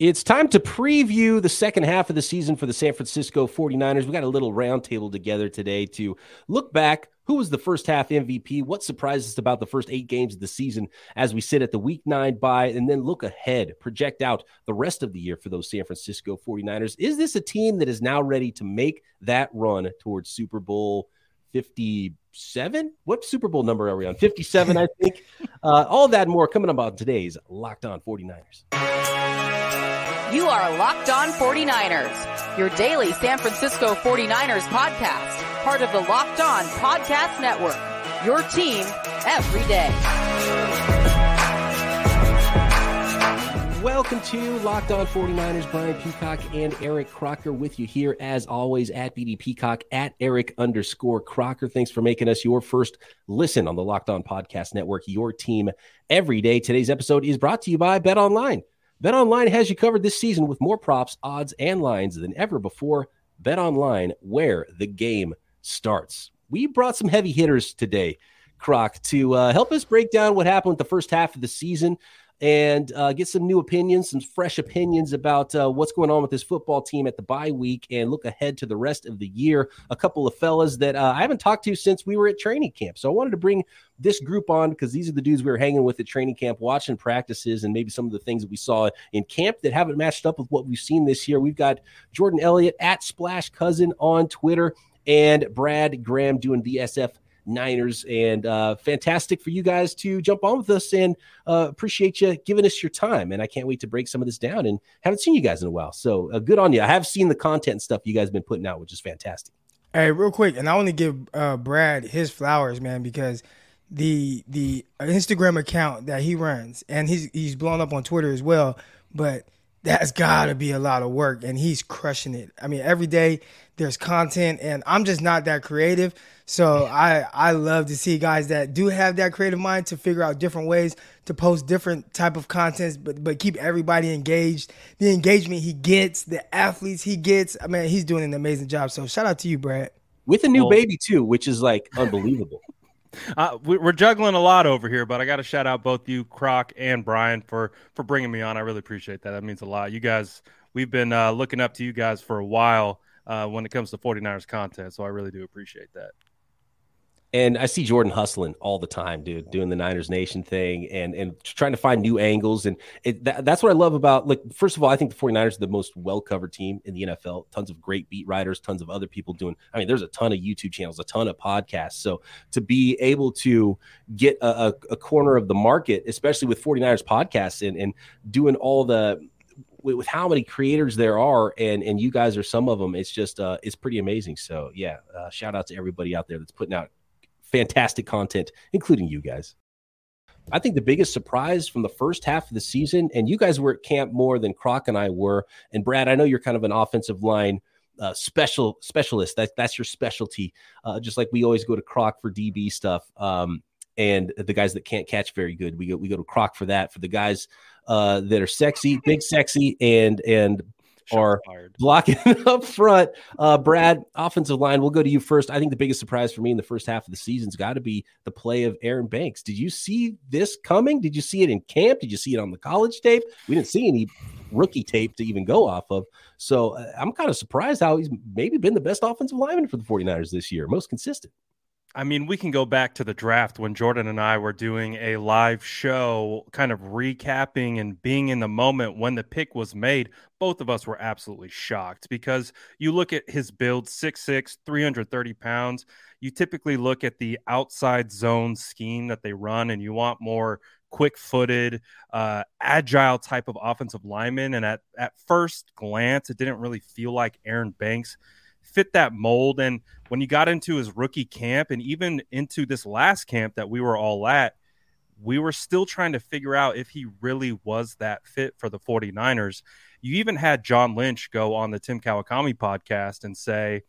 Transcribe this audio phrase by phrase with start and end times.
[0.00, 4.06] It's time to preview the second half of the season for the San Francisco 49ers.
[4.06, 6.16] We got a little roundtable together today to
[6.48, 7.10] look back.
[7.26, 8.64] Who was the first half MVP?
[8.64, 11.70] What surprised us about the first eight games of the season as we sit at
[11.70, 15.36] the week nine bye, and then look ahead, project out the rest of the year
[15.36, 16.96] for those San Francisco 49ers?
[16.98, 21.08] Is this a team that is now ready to make that run towards Super Bowl
[21.52, 22.92] 57?
[23.04, 24.16] What Super Bowl number are we on?
[24.16, 25.22] 57, I think.
[25.62, 29.13] Uh, all that and more coming up on today's Locked On 49ers.
[30.34, 36.40] You are Locked On 49ers, your daily San Francisco 49ers podcast, part of the Locked
[36.40, 37.76] On Podcast Network.
[38.26, 38.84] Your team
[39.26, 39.88] every day.
[43.80, 45.70] Welcome to Locked On 49ers.
[45.70, 50.52] Brian Peacock and Eric Crocker with you here as always at BD Peacock at Eric
[50.58, 51.68] underscore Crocker.
[51.68, 52.98] Thanks for making us your first
[53.28, 55.70] listen on the Locked On Podcast Network, your team
[56.10, 56.58] every day.
[56.58, 58.64] Today's episode is brought to you by Bet Online.
[59.02, 63.08] BetOnline has you covered this season with more props, odds, and lines than ever before.
[63.42, 66.30] BetOnline, where the game starts.
[66.48, 68.18] We brought some heavy hitters today,
[68.58, 71.48] Croc, to uh, help us break down what happened with the first half of the
[71.48, 71.98] season
[72.44, 76.30] and uh, get some new opinions, some fresh opinions about uh, what's going on with
[76.30, 79.28] this football team at the bye week and look ahead to the rest of the
[79.28, 79.70] year.
[79.88, 82.72] A couple of fellas that uh, I haven't talked to since we were at training
[82.72, 82.98] camp.
[82.98, 83.64] So I wanted to bring
[83.98, 86.60] this group on because these are the dudes we were hanging with at training camp,
[86.60, 89.96] watching practices, and maybe some of the things that we saw in camp that haven't
[89.96, 91.40] matched up with what we've seen this year.
[91.40, 91.80] We've got
[92.12, 94.74] Jordan Elliott at Splash Cousin on Twitter
[95.06, 97.12] and Brad Graham doing the SF
[97.46, 98.04] Niners.
[98.08, 102.36] And uh, fantastic for you guys to jump on with us and uh, appreciate you
[102.44, 103.32] giving us your time.
[103.32, 105.62] And I can't wait to break some of this down and haven't seen you guys
[105.62, 105.92] in a while.
[105.92, 106.82] So uh, good on you.
[106.82, 109.54] I have seen the content stuff you guys have been putting out, which is fantastic.
[109.92, 113.44] Hey, real quick, and I want to give uh, Brad his flowers, man, because
[113.88, 118.42] the the Instagram account that he runs, and he's he's blown up on Twitter as
[118.42, 118.76] well,
[119.14, 119.46] but
[119.84, 122.50] that's got to be a lot of work, and he's crushing it.
[122.60, 123.40] I mean, every day
[123.76, 126.14] there's content, and I'm just not that creative.
[126.46, 130.22] So I I love to see guys that do have that creative mind to figure
[130.22, 130.94] out different ways
[131.24, 134.72] to post different type of contents, but but keep everybody engaged.
[134.98, 137.56] The engagement he gets, the athletes he gets.
[137.62, 138.90] I mean, he's doing an amazing job.
[138.90, 139.90] So shout out to you, Brad.
[140.26, 142.60] With a new well, baby too, which is like unbelievable.
[143.36, 146.24] Uh, we're juggling a lot over here, but I got to shout out both you,
[146.24, 148.56] Croc, and Brian for for bringing me on.
[148.56, 149.30] I really appreciate that.
[149.30, 149.92] That means a lot.
[149.92, 153.64] You guys, we've been uh, looking up to you guys for a while uh, when
[153.64, 156.10] it comes to 49ers content, so I really do appreciate that.
[157.34, 161.16] And I see Jordan hustling all the time, dude, doing the Niners Nation thing and
[161.16, 162.64] and trying to find new angles.
[162.64, 164.28] And it, that, that's what I love about.
[164.28, 166.94] Like, first of all, I think the 49ers are the most well covered team in
[166.94, 167.50] the NFL.
[167.50, 169.56] Tons of great beat writers, tons of other people doing.
[169.72, 171.94] I mean, there's a ton of YouTube channels, a ton of podcasts.
[171.94, 172.22] So
[172.52, 173.76] to be able to
[174.14, 177.94] get a, a, a corner of the market, especially with 49ers podcasts and, and
[178.30, 179.28] doing all the
[179.82, 183.10] with how many creators there are and and you guys are some of them it's
[183.10, 186.50] just uh it's pretty amazing so yeah uh, shout out to everybody out there that's
[186.50, 186.88] putting out
[187.58, 189.54] fantastic content, including you guys.
[190.52, 193.58] I think the biggest surprise from the first half of the season, and you guys
[193.58, 195.46] were at camp more than Croc and I were.
[195.72, 197.60] And Brad, I know you're kind of an offensive line
[198.00, 199.36] uh, special specialist.
[199.36, 200.52] That that's your specialty.
[200.84, 203.10] Uh, just like we always go to Croc for DB stuff.
[203.16, 203.62] Um,
[203.96, 206.66] and the guys that can't catch very good, we go we go to Croc for
[206.66, 206.92] that.
[206.92, 207.48] For the guys
[207.86, 210.62] uh, that are sexy, big sexy, and and
[211.12, 211.40] are
[211.78, 212.16] blocking
[212.46, 213.10] up front.
[213.38, 215.50] Uh, Brad, offensive line, we'll go to you first.
[215.50, 217.74] I think the biggest surprise for me in the first half of the season's got
[217.74, 219.42] to be the play of Aaron Banks.
[219.42, 221.00] Did you see this coming?
[221.00, 222.00] Did you see it in camp?
[222.00, 223.22] Did you see it on the college tape?
[223.48, 224.08] We didn't see any
[224.52, 226.04] rookie tape to even go off of.
[226.36, 229.76] So uh, I'm kind of surprised how he's maybe been the best offensive lineman for
[229.76, 231.32] the 49ers this year, most consistent.
[231.96, 234.94] I mean, we can go back to the draft when Jordan and I were doing
[234.96, 239.76] a live show, kind of recapping and being in the moment when the pick was
[239.76, 240.10] made.
[240.40, 245.86] Both of us were absolutely shocked because you look at his build 6'6, 330 pounds.
[246.20, 250.58] You typically look at the outside zone scheme that they run, and you want more
[250.90, 251.80] quick footed,
[252.12, 254.54] uh, agile type of offensive lineman.
[254.54, 258.16] And at, at first glance, it didn't really feel like Aaron Banks
[258.74, 259.60] fit that mold.
[259.60, 263.70] And when you got into his rookie camp and even into this last camp that
[263.70, 264.56] we were all at,
[265.22, 268.80] we were still trying to figure out if he really was that fit for the
[268.80, 269.62] 49ers.
[270.02, 273.82] You even had John Lynch go on the Tim Kawakami podcast and say,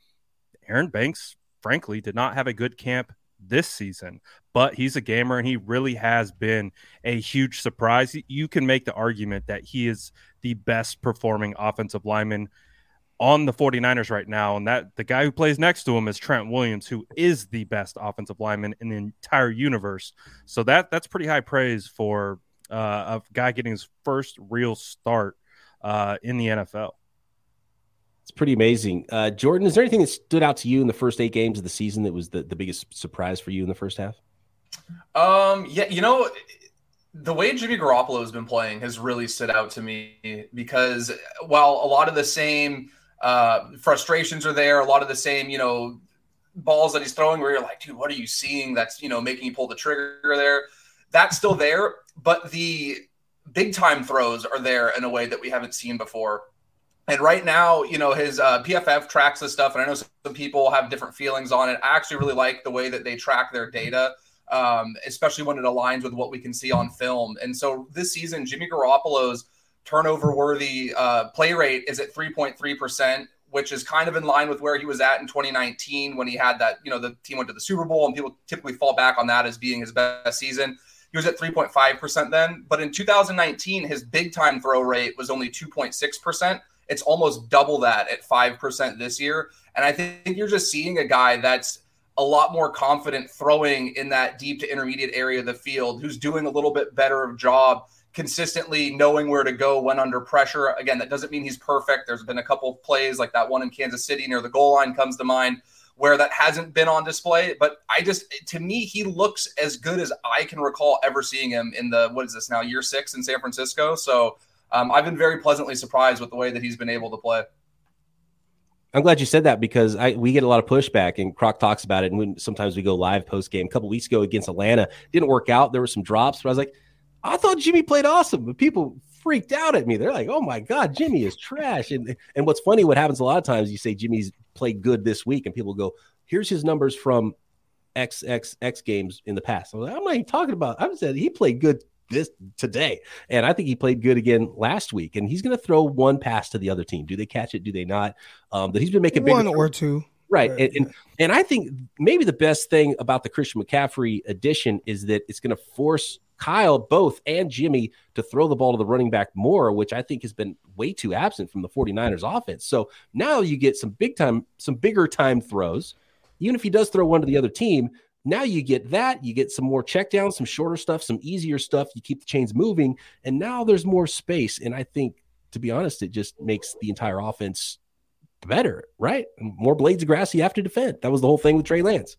[0.67, 4.21] Aaron Banks, frankly, did not have a good camp this season,
[4.53, 6.71] but he's a gamer and he really has been
[7.03, 8.15] a huge surprise.
[8.27, 10.11] You can make the argument that he is
[10.41, 12.49] the best performing offensive lineman
[13.19, 14.57] on the 49ers right now.
[14.57, 17.63] And that the guy who plays next to him is Trent Williams, who is the
[17.65, 20.13] best offensive lineman in the entire universe.
[20.45, 22.39] So that that's pretty high praise for
[22.69, 25.37] uh, a guy getting his first real start
[25.81, 26.91] uh, in the NFL.
[28.23, 29.05] It's pretty amazing.
[29.11, 31.59] Uh, Jordan, is there anything that stood out to you in the first eight games
[31.59, 34.15] of the season that was the, the biggest surprise for you in the first half?
[35.13, 36.29] Um, yeah, you know,
[37.13, 41.11] the way Jimmy Garoppolo has been playing has really stood out to me because
[41.45, 42.89] while a lot of the same
[43.25, 45.99] uh, frustrations are there, a lot of the same, you know,
[46.57, 49.19] balls that he's throwing where you're like, dude, what are you seeing that's, you know,
[49.19, 50.65] making you pull the trigger there?
[51.09, 52.97] That's still there, but the
[53.51, 56.43] big time throws are there in a way that we haven't seen before.
[57.07, 60.33] And right now, you know, his uh, PFF tracks this stuff, and I know some
[60.35, 61.79] people have different feelings on it.
[61.81, 64.13] I actually really like the way that they track their data,
[64.51, 67.37] um, especially when it aligns with what we can see on film.
[67.41, 69.45] And so this season, Jimmy Garoppolo's
[69.85, 74.59] turnover worthy uh, play rate is at 3.3%, which is kind of in line with
[74.59, 77.47] where he was at in 2019 when he had that, you know, the team went
[77.47, 80.39] to the Super Bowl, and people typically fall back on that as being his best
[80.39, 80.77] season.
[81.11, 82.65] He was at 3.5% then.
[82.67, 86.59] But in 2019, his big time throw rate was only 2.6%.
[86.89, 89.49] It's almost double that at 5% this year.
[89.75, 91.79] And I think you're just seeing a guy that's
[92.17, 96.17] a lot more confident throwing in that deep to intermediate area of the field, who's
[96.17, 100.67] doing a little bit better of job consistently knowing where to go when under pressure.
[100.79, 102.07] Again, that doesn't mean he's perfect.
[102.07, 104.75] There's been a couple of plays like that one in Kansas City near the goal
[104.75, 105.61] line comes to mind
[105.97, 107.55] where that hasn't been on display.
[107.59, 111.49] But I just, to me, he looks as good as I can recall ever seeing
[111.49, 113.95] him in the, what is this now, year six in San Francisco.
[113.95, 114.37] So
[114.71, 117.43] um, I've been very pleasantly surprised with the way that he's been able to play.
[118.93, 121.59] I'm glad you said that because I, we get a lot of pushback, and Croc
[121.59, 122.13] talks about it.
[122.13, 123.65] And sometimes we go live post game.
[123.65, 125.73] A couple weeks ago against Atlanta, didn't work out.
[125.73, 126.73] There were some drops, but I was like,
[127.25, 129.97] I thought Jimmy played awesome, but people freaked out at me.
[129.97, 133.23] They're like, "Oh my god, Jimmy is trash." And and what's funny, what happens a
[133.23, 135.93] lot of times, you say Jimmy's played good this week, and people go,
[136.25, 137.33] here's his numbers from
[137.95, 139.73] X X X games in the past.
[139.73, 140.81] I'm, like, I'm not even talking about.
[140.81, 144.93] I said he played good this today, and I think he played good again last
[144.93, 145.15] week.
[145.15, 147.05] And he's going to throw one pass to the other team.
[147.05, 147.63] Do they catch it?
[147.63, 148.15] Do they not?
[148.51, 150.03] Um, that he's been making one or two.
[150.29, 150.51] Right.
[150.51, 155.05] And, and, and I think maybe the best thing about the Christian McCaffrey addition is
[155.05, 158.85] that it's going to force Kyle, both and Jimmy to throw the ball to the
[158.85, 162.65] running back more, which I think has been way too absent from the 49ers offense.
[162.65, 165.95] So now you get some big time, some bigger time throws
[166.39, 167.89] even if he does throw one to the other team,
[168.23, 169.23] now you get that.
[169.23, 171.89] You get some more check checkdowns, some shorter stuff, some easier stuff.
[171.95, 174.59] You keep the chains moving, and now there's more space.
[174.59, 177.77] And I think, to be honest, it just makes the entire offense
[178.47, 179.25] better, right?
[179.39, 180.99] More blades of grass you have to defend.
[181.01, 182.17] That was the whole thing with Trey Lance.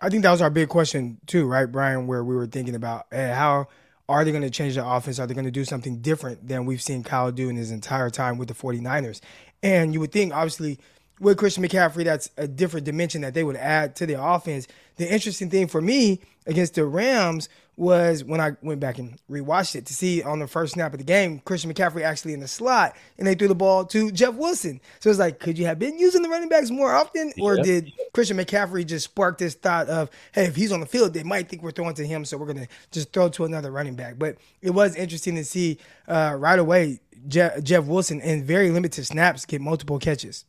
[0.00, 2.06] I think that was our big question too, right, Brian?
[2.06, 3.68] Where we were thinking about hey, how
[4.08, 5.18] are they going to change the offense?
[5.18, 8.10] Are they going to do something different than we've seen Kyle do in his entire
[8.10, 9.20] time with the 49ers?
[9.62, 10.78] And you would think, obviously,
[11.20, 14.66] with Christian McCaffrey, that's a different dimension that they would add to the offense.
[14.96, 19.74] The interesting thing for me against the Rams was when I went back and rewatched
[19.74, 22.46] it to see on the first snap of the game, Christian McCaffrey actually in the
[22.46, 24.80] slot, and they threw the ball to Jeff Wilson.
[25.00, 27.64] So it's like, could you have been using the running backs more often, or yep.
[27.64, 31.24] did Christian McCaffrey just spark this thought of, hey, if he's on the field, they
[31.24, 34.18] might think we're throwing to him, so we're gonna just throw to another running back.
[34.18, 39.04] But it was interesting to see uh, right away Jeff, Jeff Wilson in very limited
[39.04, 40.44] snaps get multiple catches.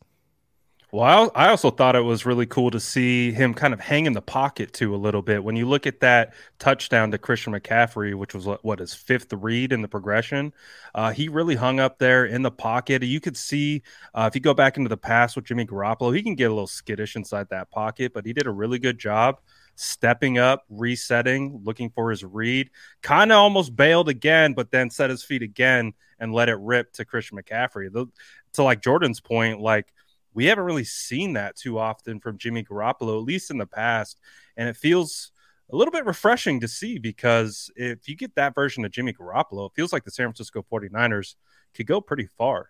[0.96, 4.14] Well, I also thought it was really cool to see him kind of hang in
[4.14, 5.44] the pocket too a little bit.
[5.44, 9.74] When you look at that touchdown to Christian McCaffrey, which was what his fifth read
[9.74, 10.54] in the progression,
[10.94, 13.02] uh, he really hung up there in the pocket.
[13.02, 13.82] You could see
[14.14, 16.54] uh, if you go back into the past with Jimmy Garoppolo, he can get a
[16.54, 19.40] little skittish inside that pocket, but he did a really good job
[19.74, 22.70] stepping up, resetting, looking for his read.
[23.02, 26.94] Kind of almost bailed again, but then set his feet again and let it rip
[26.94, 27.92] to Christian McCaffrey.
[27.92, 28.06] The,
[28.54, 29.92] to like Jordan's point, like
[30.36, 34.20] we haven't really seen that too often from Jimmy Garoppolo, at least in the past.
[34.58, 35.32] And it feels
[35.72, 39.66] a little bit refreshing to see because if you get that version of Jimmy Garoppolo,
[39.66, 41.36] it feels like the San Francisco 49ers
[41.74, 42.68] could go pretty far.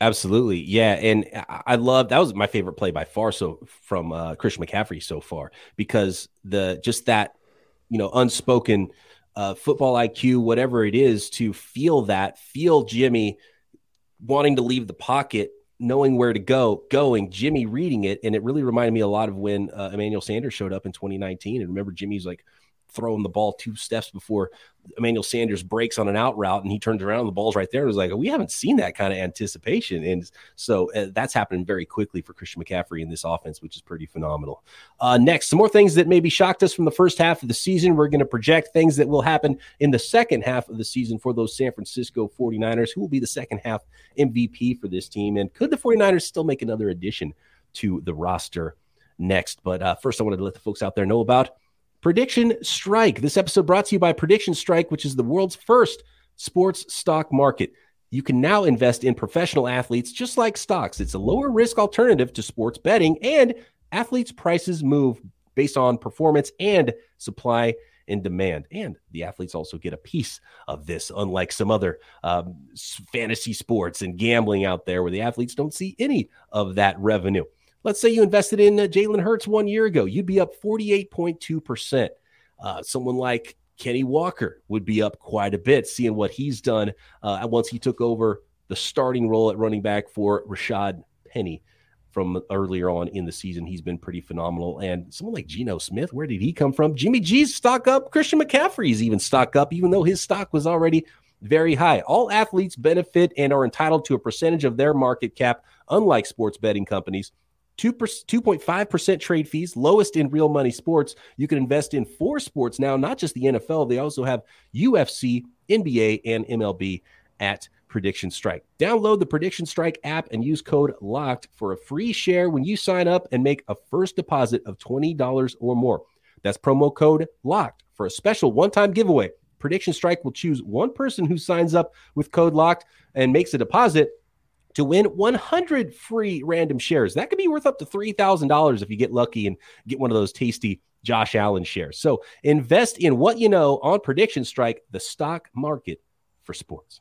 [0.00, 0.58] Absolutely.
[0.60, 0.92] Yeah.
[0.92, 3.32] And I love that was my favorite play by far.
[3.32, 7.32] So from uh, Christian McCaffrey so far, because the just that,
[7.88, 8.90] you know, unspoken
[9.34, 13.38] uh, football IQ, whatever it is, to feel that, feel Jimmy
[14.24, 18.20] wanting to leave the pocket knowing where to go, going, Jimmy reading it.
[18.24, 20.92] And it really reminded me a lot of when uh, Emmanuel Sanders showed up in
[20.92, 21.60] 2019.
[21.60, 22.44] And remember, Jimmy's like
[22.88, 24.50] throwing the ball two steps before
[24.96, 27.70] Emmanuel Sanders breaks on an out route and he turns around and the ball's right
[27.70, 27.84] there.
[27.84, 30.04] It was like, we haven't seen that kind of anticipation.
[30.04, 33.82] And so uh, that's happening very quickly for Christian McCaffrey in this offense, which is
[33.82, 34.62] pretty phenomenal.
[35.00, 37.54] Uh, next, some more things that maybe shocked us from the first half of the
[37.54, 37.96] season.
[37.96, 41.18] We're going to project things that will happen in the second half of the season
[41.18, 43.82] for those San Francisco 49ers, who will be the second half
[44.18, 45.36] MVP for this team.
[45.36, 47.34] And could the 49ers still make another addition
[47.74, 48.76] to the roster
[49.18, 49.62] next?
[49.62, 51.50] But uh, first, I wanted to let the folks out there know about
[52.06, 53.20] Prediction Strike.
[53.20, 56.04] This episode brought to you by Prediction Strike, which is the world's first
[56.36, 57.72] sports stock market.
[58.12, 61.00] you can now invest in professional athletes just like stocks.
[61.00, 63.54] It's a lower risk alternative to sports betting, and
[63.90, 65.20] athletes' prices move
[65.56, 67.74] based on performance and supply
[68.06, 68.68] and demand.
[68.70, 72.68] And the athletes also get a piece of this, unlike some other um,
[73.12, 77.46] fantasy sports and gambling out there where the athletes don't see any of that revenue.
[77.86, 82.08] Let's say you invested in uh, Jalen Hurts one year ago, you'd be up 48.2%.
[82.58, 86.92] Uh, someone like Kenny Walker would be up quite a bit, seeing what he's done
[87.22, 91.62] uh, once he took over the starting role at running back for Rashad Penny
[92.10, 93.64] from earlier on in the season.
[93.64, 94.80] He's been pretty phenomenal.
[94.80, 96.96] And someone like Geno Smith, where did he come from?
[96.96, 98.10] Jimmy G's stock up.
[98.10, 101.06] Christian McCaffrey's even stock up, even though his stock was already
[101.40, 102.00] very high.
[102.00, 106.58] All athletes benefit and are entitled to a percentage of their market cap, unlike sports
[106.58, 107.30] betting companies.
[107.76, 111.14] 2 2.5% trade fees, lowest in real money sports.
[111.36, 113.88] You can invest in four sports now, not just the NFL.
[113.88, 114.42] They also have
[114.74, 117.02] UFC, NBA, and MLB
[117.40, 118.64] at Prediction Strike.
[118.78, 122.76] Download the Prediction Strike app and use code LOCKED for a free share when you
[122.76, 126.02] sign up and make a first deposit of $20 or more.
[126.42, 129.30] That's promo code LOCKED for a special one time giveaway.
[129.58, 133.58] Prediction Strike will choose one person who signs up with code LOCKED and makes a
[133.58, 134.10] deposit
[134.76, 137.14] to win 100 free random shares.
[137.14, 139.56] That could be worth up to $3,000 if you get lucky and
[139.88, 141.98] get one of those tasty Josh Allen shares.
[141.98, 146.02] So invest in what you know on Prediction Strike, the stock market
[146.42, 147.00] for sports.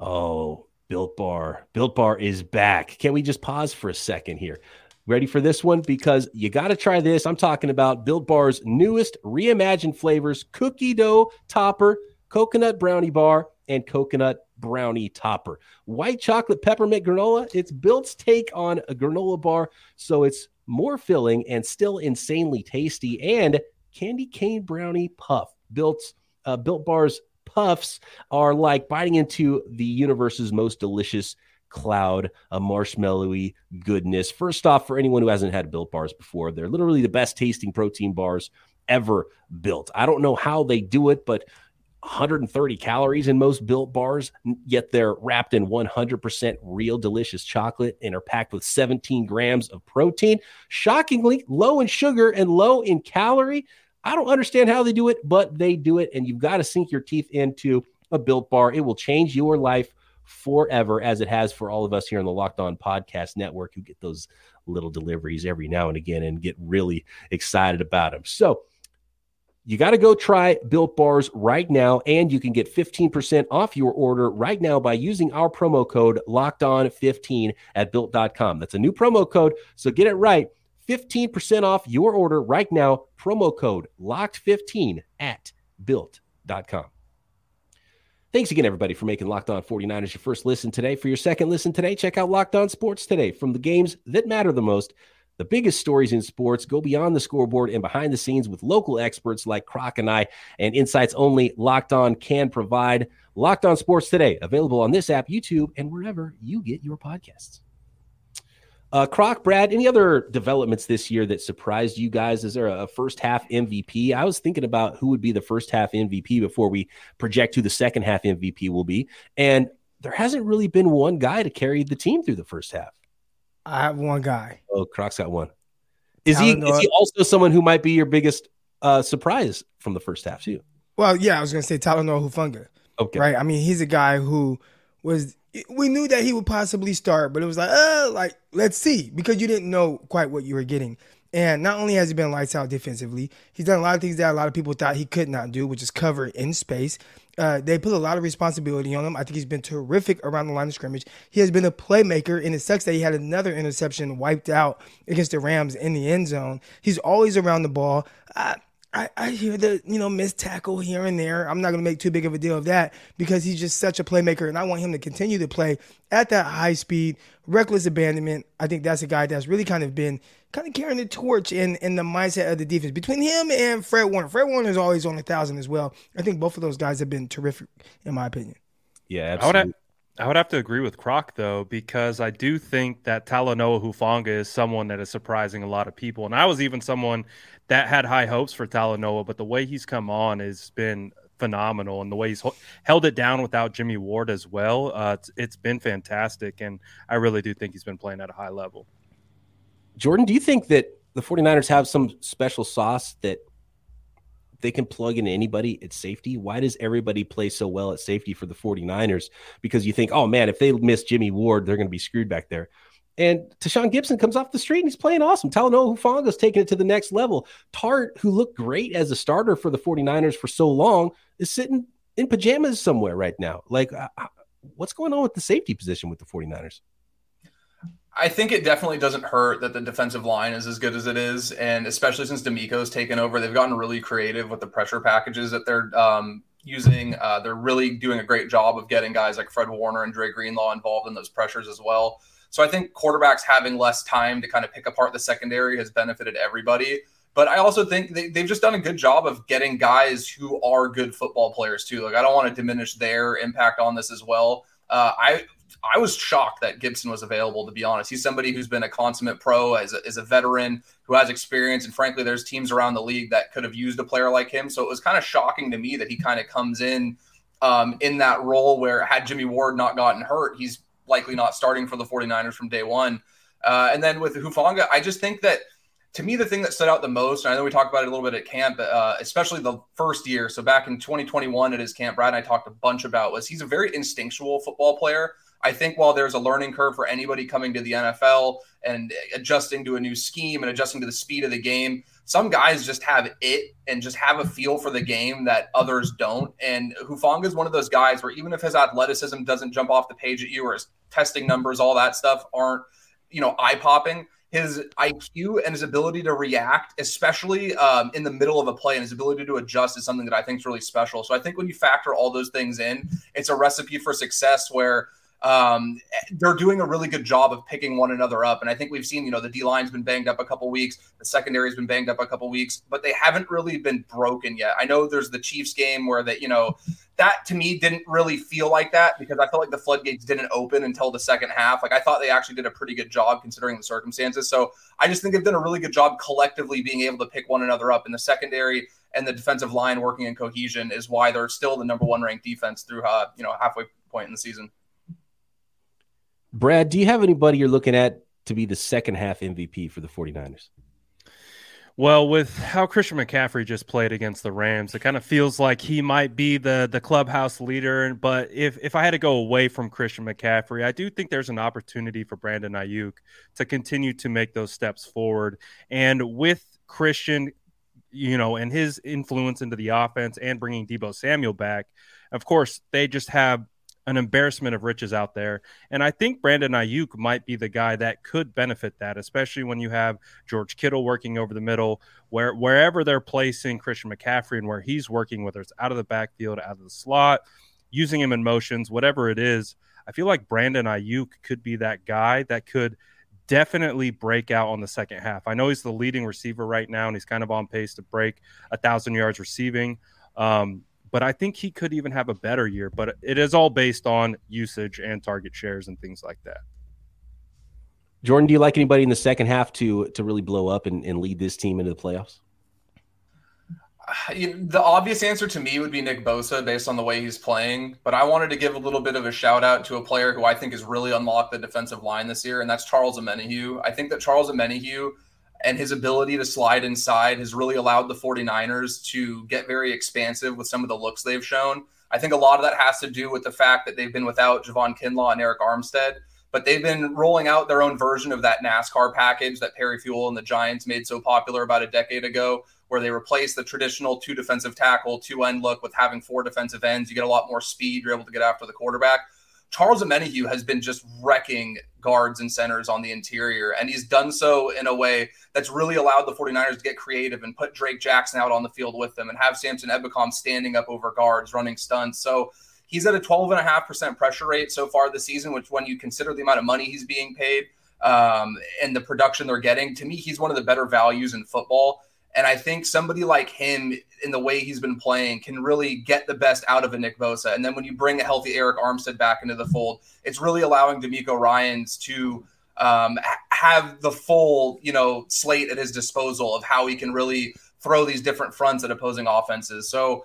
[0.00, 1.66] Oh, Built Bar.
[1.74, 2.96] Built Bar is back.
[2.98, 4.60] Can we just pause for a second here?
[5.06, 5.82] Ready for this one?
[5.82, 7.26] Because you got to try this.
[7.26, 11.98] I'm talking about Built Bar's newest reimagined flavors cookie dough topper,
[12.32, 15.60] coconut brownie bar, and coconut brownie topper.
[15.84, 17.48] White chocolate peppermint granola.
[17.54, 23.20] It's Built's take on a granola bar, so it's more filling and still insanely tasty.
[23.38, 23.60] And
[23.94, 25.52] candy cane brownie puff.
[25.72, 26.14] Built's
[26.46, 31.36] uh, Built Bars puffs are like biting into the universe's most delicious
[31.68, 34.30] cloud a marshmallowy goodness.
[34.30, 37.72] First off, for anyone who hasn't had Built Bars before, they're literally the best tasting
[37.72, 38.50] protein bars
[38.88, 39.26] ever
[39.60, 39.90] built.
[39.94, 41.44] I don't know how they do it, but
[42.02, 44.32] 130 calories in most built bars,
[44.66, 49.86] yet they're wrapped in 100% real delicious chocolate and are packed with 17 grams of
[49.86, 50.40] protein.
[50.68, 53.66] Shockingly low in sugar and low in calorie.
[54.02, 56.10] I don't understand how they do it, but they do it.
[56.12, 58.72] And you've got to sink your teeth into a built bar.
[58.72, 59.94] It will change your life
[60.24, 63.74] forever, as it has for all of us here on the Locked On Podcast Network
[63.74, 64.26] who get those
[64.66, 68.22] little deliveries every now and again and get really excited about them.
[68.24, 68.62] So,
[69.64, 73.76] you got to go try Built Bars right now, and you can get 15% off
[73.76, 78.58] your order right now by using our promo code Locked On 15 at built.com.
[78.58, 80.48] That's a new promo code, so get it right.
[80.88, 83.04] 15% off your order right now.
[83.18, 85.52] Promo code Locked15 at
[85.84, 86.86] built.com.
[88.32, 90.96] Thanks again, everybody, for making Locked On 49ers your first listen today.
[90.96, 94.26] For your second listen today, check out Locked On Sports today from the games that
[94.26, 94.94] matter the most
[95.42, 99.00] the biggest stories in sports go beyond the scoreboard and behind the scenes with local
[99.00, 100.28] experts like Croc and I,
[100.60, 103.08] and insights only Locked On can provide.
[103.34, 107.58] Locked On Sports Today, available on this app, YouTube, and wherever you get your podcasts.
[108.92, 112.44] Uh, Croc, Brad, any other developments this year that surprised you guys?
[112.44, 114.14] Is there a first half MVP?
[114.14, 117.62] I was thinking about who would be the first half MVP before we project who
[117.62, 119.08] the second half MVP will be.
[119.36, 119.70] And
[120.02, 122.92] there hasn't really been one guy to carry the team through the first half.
[123.64, 124.60] I have one guy.
[124.70, 125.50] Oh, Croc's got one.
[126.24, 128.48] Is he is he also someone who might be your biggest
[128.80, 130.60] uh, surprise from the first half too?
[130.96, 132.68] Well, yeah, I was gonna say Talanoa Hufanga.
[132.98, 133.18] Okay.
[133.18, 133.36] Right.
[133.36, 134.58] I mean, he's a guy who
[135.02, 135.36] was
[135.68, 139.10] we knew that he would possibly start, but it was like, oh, like let's see,
[139.14, 140.96] because you didn't know quite what you were getting.
[141.32, 144.16] And not only has he been lights out defensively, he's done a lot of things
[144.16, 146.98] that a lot of people thought he could not do, which is cover in space.
[147.38, 149.16] Uh, they put a lot of responsibility on him.
[149.16, 151.06] I think he's been terrific around the line of scrimmage.
[151.30, 154.82] He has been a playmaker, and it sucks that he had another interception wiped out
[155.08, 156.60] against the Rams in the end zone.
[156.82, 158.06] He's always around the ball.
[158.36, 158.56] I,
[158.94, 161.48] I, I hear the you know missed tackle here and there.
[161.48, 163.78] I'm not going to make too big of a deal of that because he's just
[163.78, 165.78] such a playmaker, and I want him to continue to play
[166.10, 168.44] at that high speed, reckless abandonment.
[168.60, 170.20] I think that's a guy that's really kind of been
[170.52, 173.84] kind of carrying the torch in in the mindset of the defense between him and
[173.84, 174.28] Fred Warner.
[174.28, 175.94] Fred Warner is always on a thousand as well.
[176.16, 177.68] I think both of those guys have been terrific
[178.04, 178.54] in my opinion.
[179.08, 179.60] Yeah, absolutely.
[179.60, 179.74] I would,
[180.18, 184.28] I would have to agree with Croc though, because I do think that Talanoa Hufanga
[184.28, 186.26] is someone that is surprising a lot of people.
[186.26, 187.24] And I was even someone
[187.68, 192.02] that had high hopes for Talanoa, but the way he's come on has been phenomenal,
[192.02, 192.44] and the way he's
[192.84, 194.92] held it down without Jimmy Ward as well.
[194.94, 196.78] Uh, it's, it's been fantastic, and
[197.08, 198.86] I really do think he's been playing at a high level.
[199.96, 203.38] Jordan, do you think that the 49ers have some special sauce that
[204.62, 208.32] they can plug in anybody at safety, why does everybody play so well at safety
[208.32, 209.26] for the 49ers?
[209.60, 212.28] Because you think, oh man, if they miss Jimmy Ward, they're going to be screwed
[212.28, 212.70] back there.
[213.18, 215.50] And Tashaun Gipson comes off the street and he's playing awesome.
[215.50, 217.46] Talanoa Hufanga's taking it to the next level.
[217.72, 221.86] Tartt, who looked great as a starter for the 49ers for so long, is sitting
[222.16, 223.62] in pajamas somewhere right now.
[223.68, 224.28] Like, uh, uh
[224.76, 226.80] what's going on with the safety position with the 49ers?
[228.14, 231.16] I think it definitely doesn't hurt that the defensive line is as good as it
[231.16, 235.50] is, and especially since DeMeco's taken over, they've gotten really creative with the pressure packages
[235.50, 237.14] that they're um, using.
[237.20, 240.30] Uh, they're really doing a great job of getting guys like Fred Warner and Dre
[240.30, 242.20] Greenlaw involved in those pressures as well.
[242.50, 245.90] So I think quarterbacks having less time to kind of pick apart the secondary has
[245.90, 247.00] benefited everybody.
[247.32, 250.60] But I also think they, have just done a good job of getting guys who
[250.60, 252.02] are good football players too.
[252.02, 254.66] Like I don't want to diminish their impact on this as well.
[254.90, 255.46] Uh, I
[255.94, 257.66] I was shocked that Gipson was available.
[257.66, 260.82] To be honest, he's somebody who's been a consummate pro, as a, as a veteran
[261.02, 264.04] who has experience, and frankly, there's teams around the league that could have used a
[264.04, 264.70] player like him.
[264.70, 267.16] So it was kind of shocking to me that he kind of comes in
[267.62, 271.86] um, in that role where had Jimmy Ward not gotten hurt, he's likely not starting
[271.86, 273.22] for the 49ers from day one.
[273.64, 275.60] Uh, and then with Hufanga, I just think that
[276.14, 278.02] to me, the thing that stood out the most, and I know we talked about
[278.02, 280.48] it a little bit at camp, uh, especially the first year.
[280.50, 283.46] So back in 2021 at his camp, Brad and I talked a bunch about was
[283.46, 285.32] he's a very instinctual football player.
[285.64, 289.84] I think while there's a learning curve for anybody coming to the NFL and adjusting
[289.84, 293.02] to a new scheme and adjusting to the speed of the game, some guys just
[293.04, 296.52] have it and just have a feel for the game that others don't.
[296.60, 300.08] And Hufanga is one of those guys where even if his athleticism doesn't jump off
[300.08, 302.82] the page at you or his testing numbers, all that stuff aren't,
[303.30, 308.30] you know, eye popping, his IQ and his ability to react, especially um, in the
[308.30, 310.66] middle of a play, and his ability to adjust is something that I think is
[310.66, 311.24] really special.
[311.24, 314.70] So I think when you factor all those things in, it's a recipe for success
[314.70, 315.08] where
[315.42, 316.00] um,
[316.32, 318.60] they're doing a really good job of picking one another up.
[318.60, 320.70] And I think we've seen, you know, the D line's been banged up a couple
[320.70, 324.56] weeks, the secondary's been banged up a couple weeks, but they haven't really been broken
[324.56, 324.74] yet.
[324.78, 326.76] I know there's the Chiefs game where that, you know,
[327.16, 330.48] that to me didn't really feel like that because I felt like the floodgates didn't
[330.50, 331.82] open until the second half.
[331.82, 334.48] Like I thought they actually did a pretty good job considering the circumstances.
[334.48, 337.48] So I just think they've done a really good job collectively being able to pick
[337.48, 341.30] one another up in the secondary and the defensive line working in cohesion is why
[341.30, 344.38] they're still the number one ranked defense through uh, you know halfway point in the
[344.38, 344.70] season.
[346.52, 350.00] Brad, do you have anybody you're looking at to be the second half MVP for
[350.00, 350.68] the 49ers?
[351.96, 355.82] Well, with how Christian McCaffrey just played against the Rams, it kind of feels like
[355.82, 358.14] he might be the the clubhouse leader.
[358.14, 361.50] But if if I had to go away from Christian McCaffrey, I do think there's
[361.50, 363.12] an opportunity for Brandon Aiyuk
[363.56, 365.58] to continue to make those steps forward.
[365.90, 367.52] And with Christian,
[368.10, 371.88] you know, and his influence into the offense and bringing Deebo Samuel back,
[372.32, 373.66] of course, they just have
[374.06, 375.62] an embarrassment of riches out there.
[375.90, 379.78] And I think Brandon Aiyuk might be the guy that could benefit that, especially when
[379.78, 384.66] you have George Kittle working over the middle, where wherever they're placing Christian McCaffrey and
[384.66, 387.42] where he's working, whether it's out of the backfield, out of the slot,
[387.90, 389.76] using him in motions, whatever it is.
[390.06, 392.96] I feel like Brandon Aiyuk could be that guy that could
[393.46, 395.46] definitely break out on the second half.
[395.46, 398.02] I know he's the leading receiver right now, and he's kind of on pace to
[398.02, 398.36] break
[398.70, 399.98] a thousand yards receiving.
[400.36, 402.90] Um, but I think he could even have a better year.
[402.90, 406.58] But it is all based on usage and target shares and things like that.
[408.24, 411.04] Jordan, do you like anybody in the second half to to really blow up and,
[411.04, 412.40] and lead this team into the playoffs?
[414.34, 417.96] The obvious answer to me would be Nick Bosa based on the way he's playing.
[418.02, 420.32] But I wanted to give a little bit of a shout out to a player
[420.32, 423.80] who I think has really unlocked the defensive line this year, and that's Charles Omenihu.
[423.84, 425.12] I think that Charles Omenihu
[425.64, 430.56] and his ability to slide inside has really allowed the 49ers to get very expansive
[430.56, 431.84] with some of the looks they've shown.
[432.10, 434.26] I think a lot of that has to do with the fact that they've been
[434.26, 436.16] without Javon Kinlaw and Arik Armstead,
[436.50, 440.28] but they've been rolling out their own version of that NASCAR package that Perry Fewell
[440.28, 444.18] and the Giants made so popular about a decade ago, where they replaced the traditional
[444.18, 447.08] two defensive tackle, two end look with having four defensive ends.
[447.08, 448.04] You get a lot more speed.
[448.04, 449.20] You're able to get after the quarterback.
[449.72, 454.30] Charles Omenihu has been just wrecking guards and centers on the interior, and he's done
[454.30, 457.98] so in a way that's really allowed the 49ers to get creative and put Drake
[457.98, 461.54] Jackson out on the field with them and have Samson Ebukam standing up over guards,
[461.54, 462.18] running stunts.
[462.18, 462.52] So
[462.86, 466.42] he's at a 12.5% pressure rate so far this season, which when you consider the
[466.42, 467.64] amount of money he's being paid
[468.02, 471.44] um, and the production they're getting, to me, he's one of the better values in
[471.44, 472.02] football.
[472.34, 473.92] And I think somebody like him,
[474.24, 477.18] in the way he's been playing, can really get the best out of a Nick
[477.18, 477.54] Bosa.
[477.54, 480.62] And then when you bring a healthy Arik Armstead back into the fold, it's really
[480.62, 482.44] allowing DeMeco Ryans to
[482.78, 483.18] um,
[483.50, 488.04] have the full, you know, slate at his disposal of how he can really throw
[488.04, 489.90] these different fronts at opposing offenses.
[489.90, 490.24] So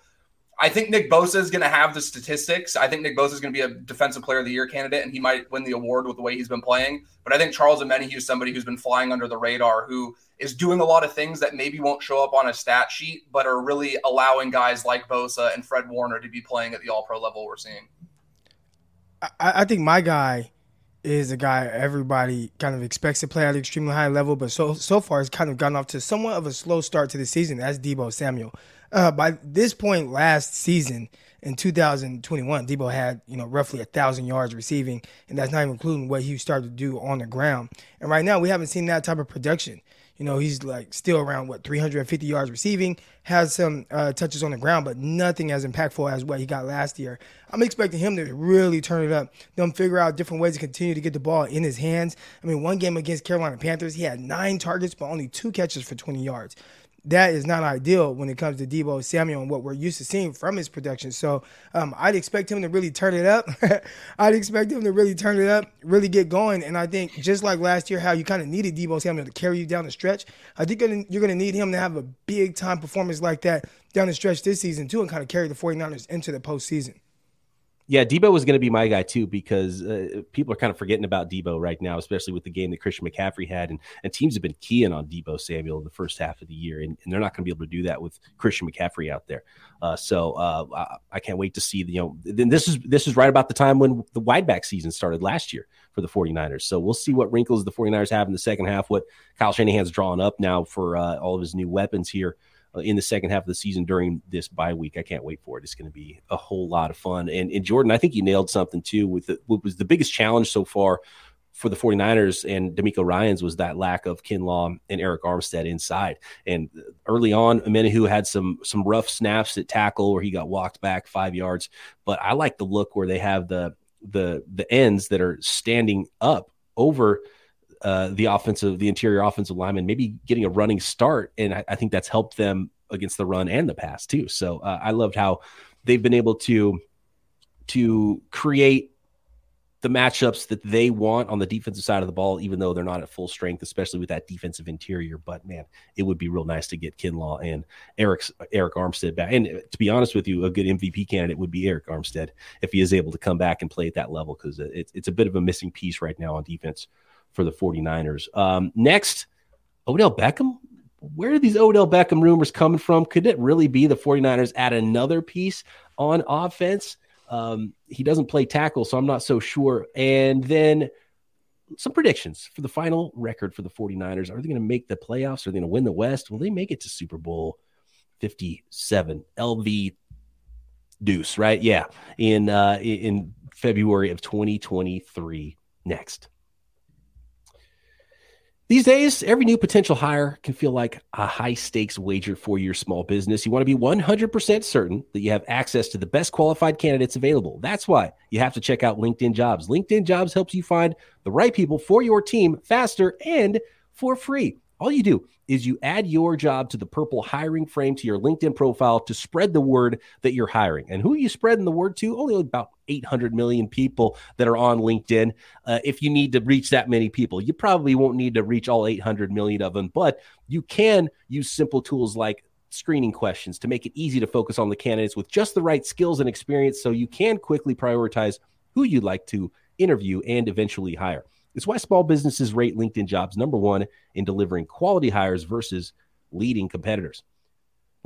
[0.59, 2.75] I think Nick Bosa is going to have the statistics.
[2.75, 5.03] I think Nick Bosa is going to be a defensive player of the year candidate,
[5.03, 7.05] and he might win the award with the way he's been playing.
[7.23, 10.55] But I think Charles Omenihu is somebody who's been flying under the radar, who is
[10.55, 13.45] doing a lot of things that maybe won't show up on a stat sheet, but
[13.45, 17.03] are really allowing guys like Bosa and Fred Warner to be playing at the All
[17.03, 17.87] Pro level we're seeing.
[19.21, 20.51] I, I think my guy
[21.03, 24.51] is a guy everybody kind of expects to play at an extremely high level, but
[24.51, 27.17] so so far has kind of gotten off to somewhat of a slow start to
[27.17, 27.57] the season.
[27.57, 28.53] That's Deebo Samuel.
[28.91, 31.09] Uh, by this point last season
[31.41, 35.71] in 2021, Deebo had you know roughly a thousand yards receiving, and that's not even
[35.71, 37.69] including what he started to do on the ground.
[37.99, 39.81] And right now, we haven't seen that type of production.
[40.17, 44.49] You know, he's like still around what 350 yards receiving, has some uh, touches on
[44.49, 47.19] the ground, but nothing as impactful as what he got last year.
[47.51, 49.31] I'm expecting him to really turn it up.
[49.55, 52.15] Them figure out different ways to continue to get the ball in his hands.
[52.43, 55.87] I mean, one game against Carolina Panthers, he had nine targets but only two catches
[55.87, 56.55] for 20 yards
[57.07, 60.05] that is not ideal when it comes to Deebo Samuel and what we're used to
[60.05, 61.11] seeing from his production.
[61.11, 61.41] So
[61.73, 63.47] um, I'd expect him to really turn it up.
[64.19, 66.63] I'd expect him to really turn it up, really get going.
[66.63, 69.31] And I think just like last year, how you kind of needed Deebo Samuel to
[69.31, 70.25] carry you down the stretch,
[70.57, 73.65] I think you're going to need him to have a big time performance like that
[73.93, 76.95] down the stretch this season too and kind of carry the 49ers into the postseason.
[77.89, 80.77] Yeah, Deebo was going to be my guy too because uh, people are kind of
[80.77, 84.11] forgetting about Deebo right now, especially with the game that Christian McCaffrey had, and, and
[84.11, 86.97] teams have been keying on Deebo Samuel in the first half of the year, and,
[87.03, 89.43] and they're not going to be able to do that with Christian McCaffrey out there.
[89.81, 92.79] Uh, so uh, I, I, can't wait to see the, you know then this is
[92.79, 96.09] this is right about the time when the wideback season started last year for the
[96.09, 96.63] 49ers.
[96.63, 99.03] So we'll see what wrinkles the 49ers have in the second half, what
[99.39, 102.35] Kyle Shanahan's drawn up now for uh, all of his new weapons here
[102.77, 104.97] in the second half of the season during this bye week.
[104.97, 105.63] I can't wait for it.
[105.63, 107.29] It's going to be a whole lot of fun.
[107.29, 110.13] And, and Jordan, I think you nailed something too with the, what was the biggest
[110.13, 111.01] challenge so far
[111.57, 116.19] for the 49ers and DeMeco Ryans was that lack of Kinlaw and Arik Armstead inside.
[116.45, 116.69] And
[117.07, 121.07] early on, Omenihu had some some rough snaps at tackle where he got walked back
[121.07, 121.69] five yards.
[122.05, 123.73] But I like the look where they have the
[124.07, 127.21] the the ends that are standing up over
[127.81, 131.75] uh, the offensive, the interior offensive lineman, maybe getting a running start, and I, I,
[131.75, 134.27] think that's helped them against the run and the pass too.
[134.27, 135.41] So uh, I loved how
[135.83, 136.79] they've been able to
[137.67, 138.91] to create
[139.81, 142.83] the matchups that they want on the defensive side of the ball, even though they're
[142.83, 145.19] not at full strength, especially with that defensive interior.
[145.19, 147.63] But man, it would be real nice to get Kinlaw and
[147.99, 149.31] Arik's Arik Armstead back.
[149.31, 152.29] And to be honest with you, a good MVP candidate would be Arik Armstead
[152.61, 155.07] if he is able to come back and play at that level because it's it's
[155.09, 156.87] a bit of a missing piece right now on defense
[157.33, 158.27] for the 49ers.
[158.33, 159.27] Um, next,
[159.87, 160.57] Odell Beckham.
[160.99, 163.05] Where are these Odell Beckham rumors coming from?
[163.05, 165.63] Could it really be the 49ers add another piece
[165.97, 166.97] on offense?
[167.29, 169.87] Um, he doesn't play tackle, so I'm not so sure.
[169.95, 170.89] And then
[171.77, 174.31] some predictions for the final record for the 49ers.
[174.31, 175.45] Are they going to make the playoffs?
[175.45, 176.31] Are they going to win the West?
[176.31, 177.59] Will they make it to Super Bowl
[178.21, 179.23] 57?
[179.37, 179.95] LV
[181.03, 181.61] Deuce, right?
[181.61, 181.85] Yeah,
[182.17, 185.57] in uh, in February of 2023.
[185.85, 186.29] Next.
[188.69, 192.73] These days, every new potential hire can feel like a high stakes wager for your
[192.73, 193.45] small business.
[193.45, 197.15] You want to be 100% certain that you have access to the best qualified candidates
[197.15, 197.59] available.
[197.61, 199.69] That's why you have to check out LinkedIn Jobs.
[199.69, 203.61] LinkedIn Jobs helps you find the right people for your team faster and
[203.93, 204.57] for free.
[204.79, 208.19] All you do is you add your job to the purple hiring frame to your
[208.19, 210.91] LinkedIn profile to spread the word that you're hiring.
[210.91, 212.17] And who are you spreading the word to?
[212.19, 215.31] Only about 800 million people that are on LinkedIn.
[215.65, 218.69] Uh, if you need to reach that many people, you probably won't need to reach
[218.69, 223.67] all 800 million of them, but you can use simple tools like screening questions to
[223.67, 226.83] make it easy to focus on the candidates with just the right skills and experience
[226.83, 228.39] so you can quickly prioritize
[228.75, 231.23] who you'd like to interview and eventually hire.
[231.57, 235.91] It's why small businesses rate LinkedIn jobs number one in delivering quality hires versus
[236.31, 237.23] leading competitors.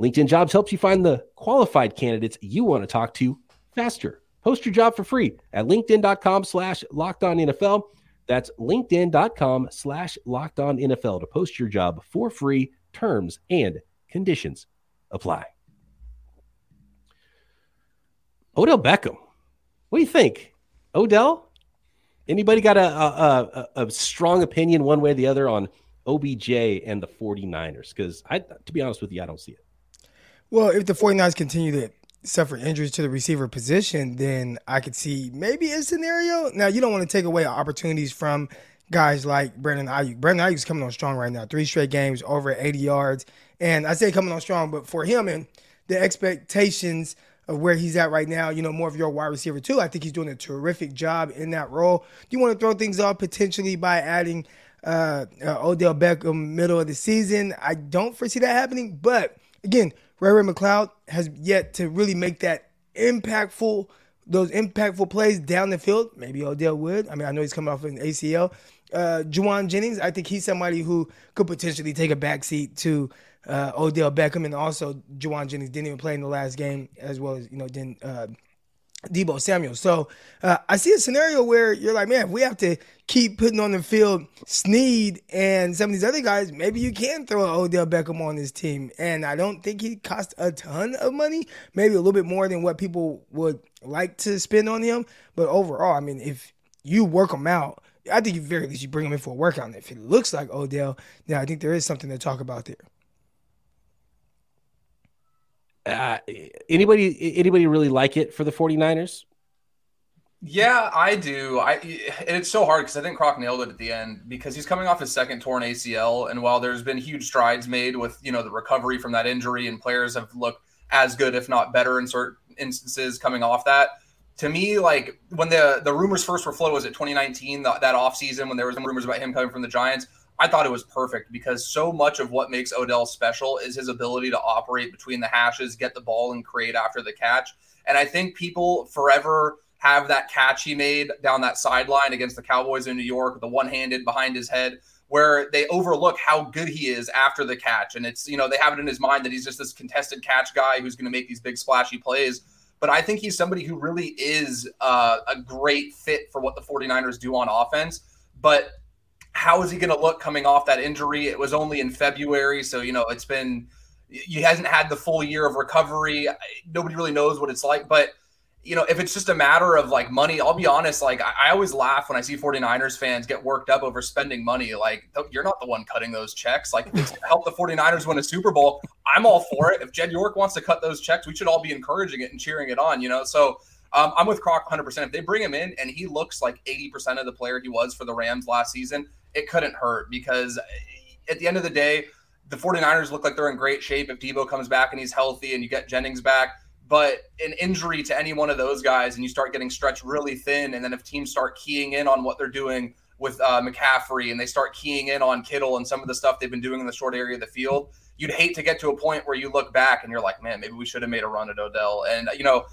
[0.00, 3.38] LinkedIn jobs helps you find the qualified candidates you want to talk to
[3.74, 4.22] faster.
[4.42, 7.82] Post your job for free at LinkedIn.com slash locked on NFL.
[8.26, 12.72] That's LinkedIn.com slash locked on NFL to post your job for free.
[12.94, 14.66] Terms and conditions
[15.10, 15.44] apply.
[18.56, 19.16] Odell Beckham.
[19.90, 20.54] What do you think?
[20.94, 21.51] Odell,
[22.28, 25.68] Anybody got a, a, a, a strong opinion one way or the other on
[26.06, 27.94] OBJ and the 49ers?
[27.94, 29.64] Because I, to be honest with you, I don't see it.
[30.50, 31.90] Well, if the 49ers continue to
[32.24, 36.50] suffer injuries to the receiver position, then I could see maybe a scenario.
[36.54, 38.48] Now, you don't want to take away opportunities from
[38.90, 40.18] guys like Brandon Aiyuk.
[40.18, 41.46] Brandon Aiyuk's coming on strong right now.
[41.46, 43.26] Three straight games, over 80 yards.
[43.60, 45.46] And I say coming on strong, but for him and
[45.88, 47.16] the expectations–
[47.48, 49.80] of where he's at right now, you know, more of your wide receiver too.
[49.80, 52.04] I think he's doing a terrific job in that role.
[52.28, 54.46] Do you want to throw things off potentially by adding
[54.84, 57.54] uh, uh, Odell Beckham middle of the season?
[57.60, 62.40] I don't foresee that happening, but again, Ray Ray McCloud has yet to really make
[62.40, 63.88] that impactful
[64.24, 66.10] those impactful plays down the field.
[66.16, 67.08] Maybe Odell would.
[67.08, 68.52] I mean, I know he's coming off an ACL.
[68.92, 73.10] Uh, Jauan Jennings, I think he's somebody who could potentially take a backseat to
[73.46, 77.18] uh, Odell Beckham, and also Jauan Jennings didn't even play in the last game, as
[77.20, 78.28] well as you know, didn't uh,
[79.08, 79.74] Deebo Samuel.
[79.74, 80.08] So
[80.42, 82.76] uh, I see a scenario where you're like, man, if we have to
[83.08, 87.26] keep putting on the field Sneed and some of these other guys, maybe you can
[87.26, 88.90] throw Odell Beckham on this team.
[88.98, 92.46] And I don't think he cost a ton of money, maybe a little bit more
[92.48, 95.04] than what people would like to spend on him.
[95.34, 96.52] But overall, I mean, if
[96.84, 99.34] you work him out, I think you very least you bring him in for a
[99.34, 99.66] workout.
[99.66, 102.66] And if it looks like Odell, then I think there is something to talk about
[102.66, 102.76] there.
[105.84, 106.18] Uh,
[106.68, 109.24] anybody anybody really like it for the 49ers?
[110.44, 111.60] Yeah, I do.
[111.60, 114.56] I and it's so hard because I think Croc nailed it at the end because
[114.56, 118.18] he's coming off his second torn ACL, and while there's been huge strides made with
[118.22, 121.72] you know the recovery from that injury, and players have looked as good, if not
[121.72, 123.90] better, in certain instances coming off that.
[124.38, 127.94] To me, like when the the rumors first were floated, was it 2019 that, that
[127.94, 130.08] off season when there was rumors about him coming from the Giants?
[130.42, 133.86] I thought it was perfect because so much of what makes Odell special is his
[133.86, 137.50] ability to operate between the hashes, get the ball, and create after the catch.
[137.86, 142.42] And I think people forever have that catch he made down that sideline against the
[142.42, 146.66] Cowboys in New York, the one handed behind his head, where they overlook how good
[146.66, 147.94] he is after the catch.
[147.94, 150.24] And it's, you know, they have it in his mind that he's just this contested
[150.24, 152.40] catch guy who's going to make these big splashy plays.
[152.80, 156.62] But I think he's somebody who really is uh, a great fit for what the
[156.62, 158.00] 49ers do on offense.
[158.40, 158.72] But
[159.32, 161.28] how is he going to look coming off that injury?
[161.28, 163.66] It was only in February, so you know it's been
[164.08, 166.28] he hasn't had the full year of recovery.
[166.72, 168.10] Nobody really knows what it's like, but
[168.64, 171.32] you know, if it's just a matter of like money, I'll be honest, like I,
[171.46, 174.74] I, always laugh when I see 49ers fans get worked up over spending money.
[174.74, 176.72] Like, you're not the one cutting those checks.
[176.72, 179.82] Like, if help the 49ers win a Super Bowl, I'm all for it.
[179.82, 182.38] If Jed York wants to cut those checks, we should all be encouraging it and
[182.38, 183.24] cheering it on, you know?
[183.24, 183.58] So
[183.94, 185.06] um, I'm with Croc 100%.
[185.06, 187.94] If they bring him in and he looks like 80% of the player he was
[187.94, 190.58] for the Rams last season, it couldn't hurt because
[191.28, 192.06] at the end of the day,
[192.48, 195.54] the 49ers look like they're in great shape if Deebo comes back and he's healthy
[195.54, 196.60] and you get Jennings back.
[196.88, 200.34] But an injury to any one of those guys and you start getting stretched really
[200.34, 204.30] thin, and then if teams start keying in on what they're doing with uh, McCaffrey
[204.30, 206.80] and they start keying in on Kittle and some of the stuff they've been doing
[206.80, 209.36] in the short area of the field, you'd hate to get to a point where
[209.36, 211.58] you look back and you're like, man, maybe we should have made a run at
[211.58, 212.04] Odell.
[212.10, 212.66] And, you know,